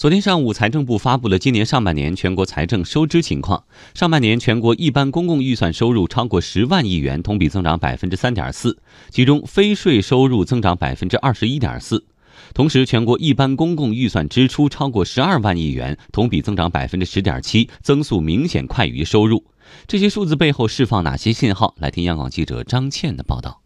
[0.00, 3.64] 昨天上午，财政部发布了今年上半年全国财政收支情况。
[3.92, 8.78] 上半年全国一般公共预算收入超过十万亿元，同比增长百分之三点四，
[9.10, 12.02] 其中非税收入增长百分之二十一点四。
[12.54, 19.44] 同时，全国一般公共预算支出超过十二万亿元，同比增长百分之十点七，增速明显快于收入。
[19.86, 21.74] 这些数字背后释放哪些信号？
[21.76, 23.59] 来听央广记者张倩的报道。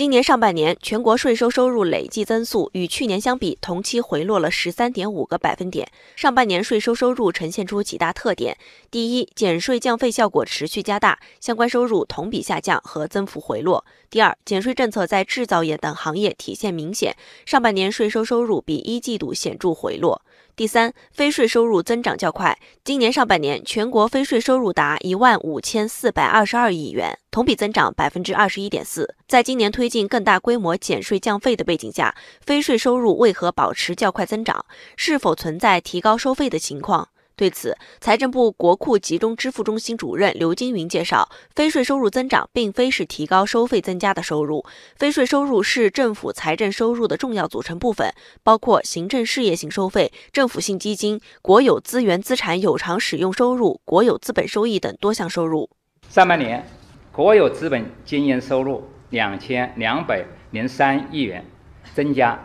[0.00, 5.86] 今年上半年，全国税收收入累计增速与去年相比，同期回落了十三点五个百分点。
[6.16, 8.56] 上半年税收收入呈现出几大特点：
[8.90, 17.14] 第一，减税降费效果持续加大，相关收入同比下降和增幅回落；第二，减税政策在制造业等行业体现明显，
[17.44, 20.22] 上半年税收收入比一季度显著回落。
[20.60, 22.58] 第三，非税收入增长较快。
[22.84, 29.14] 今年上半年，全国非税收入达一万五千四百二十二亿元，同比增长百分之二十一点四。
[29.26, 32.14] 在今年推进更大规模减税降费的背景下，
[32.44, 34.62] 非税收入为何保持较快增长？
[34.96, 37.08] 是否存在提高收费的情况？
[37.40, 44.62] 对此，财政部国库集中支付中心主任刘金云介绍，非税收入增长并非是提高收费增加的收入，
[44.98, 55.70] 非税收入是政府财政收入的重要组成部分，包括行政事业性收费、政府性基金、国有资源资产有偿使用收入、国有资本收益等多项收入。
[56.10, 56.62] 上半年，
[57.10, 61.42] 国有资本经营收入两千两百零三亿元，
[61.94, 62.38] 增加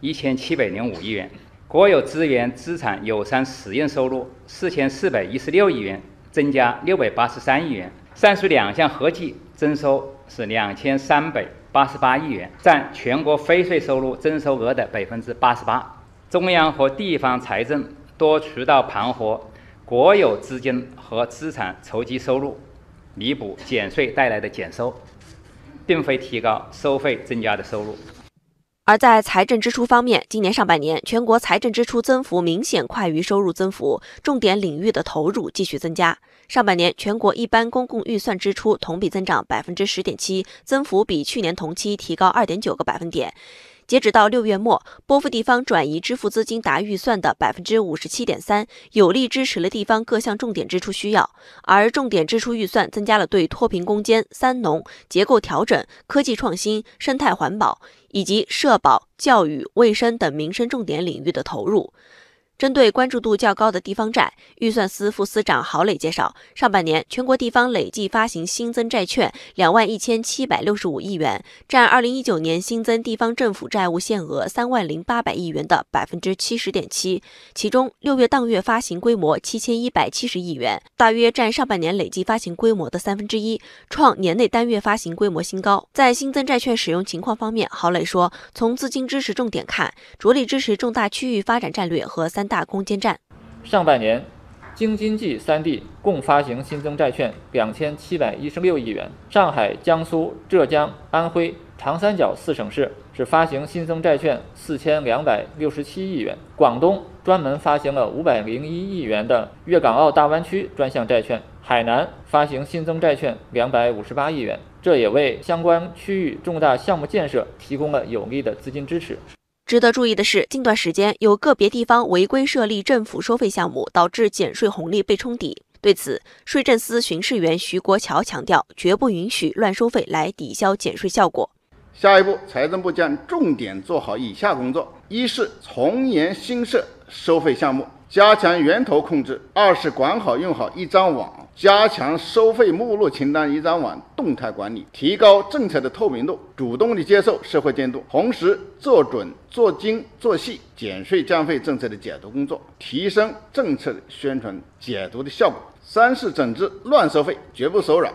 [0.00, 1.30] 一千七百零五亿元。
[1.68, 7.92] 国有资源资产有偿使用收入四千四百一十六亿元，增加六百八十三亿元。
[8.14, 16.02] 上述两项合计增收是两千三百八十八亿元，占全国非税收入增收额的百分之八十八。
[16.30, 19.50] 中央和地方财政多渠道盘活
[19.84, 22.58] 国有资金和资产筹集收入，
[23.14, 24.94] 弥补减税带来的减收，
[25.84, 27.94] 并非提高收费增加的收入。
[28.88, 36.18] 而在财政支出方面，今年上半年全国财政支出增幅明显快于收入增幅，重点领域的投入继续增加。
[36.48, 43.30] 上半年全国一般公共预算支出同比增长百分之十点七，增幅比去年同期提高二点九个百分点。
[43.88, 51.30] 截止到六月末，拨付地方转移支付资金达预算的百分之五十七点三，有力支持了地方各项重点支出需要。
[51.62, 61.90] 而重点支出预算增加了对脱贫攻坚、三农、结构调整、科技创新、生态环保以及社保、教育、卫生等民生重点领域的投入。
[62.58, 77.22] 针对关注度较高的地方债，预算司副司长郝磊介绍，上半年全国地方累计发行新增债券两万一千七百六十五亿元，占二零一九年新增地方政府债务限额三万零八百亿元的百分之七十点七。
[77.54, 85.86] 其中，六月当月发行规模七千一百七十亿元，大约占上半年累计发行规模的三分之一，创年内单月发行规模新高。
[85.94, 92.47] 在新增债券使用情况方面，郝磊说，从资金支持重点看，着力支持重大区域发展战略和三。
[92.48, 93.18] 大攻坚战。
[93.62, 94.24] 上半年，
[94.74, 99.10] 京津冀三地共发行新增债券两千七百一十六亿元。
[99.28, 106.36] 上海、江苏、浙江、安徽、长三角四省市只发行新增债券四千两百六十七亿元。
[106.56, 111.42] 广东专门发行了五百零一亿元的粤港澳大湾区专项债券。
[111.60, 114.58] 海南发行新增债券两百五十八亿元。
[114.80, 119.18] 这也为相关区域重大项目建设提供了有力的资金支持。
[119.68, 125.62] 值得注意的是，近段时间有个别地方违规设立政府收费项目，导致减税红利被冲抵。
[125.82, 131.50] 对此，税政司巡视员徐国桥强调，绝不允许乱收费来抵消减税效果。
[131.92, 137.86] 下一步，财政部将重点做好以下工作：一是从严新设收费项目。
[138.08, 155.60] 加强源头控制，二是管好用好一张网，加强收费目录清单一张网动态管理，提高政策的透明度，主动的接受社会监督，同时做准、做精、做细减税降费政策的解读工作，提升政策宣传解读的效果。
[155.82, 158.14] 三是整治乱收费，绝不手软。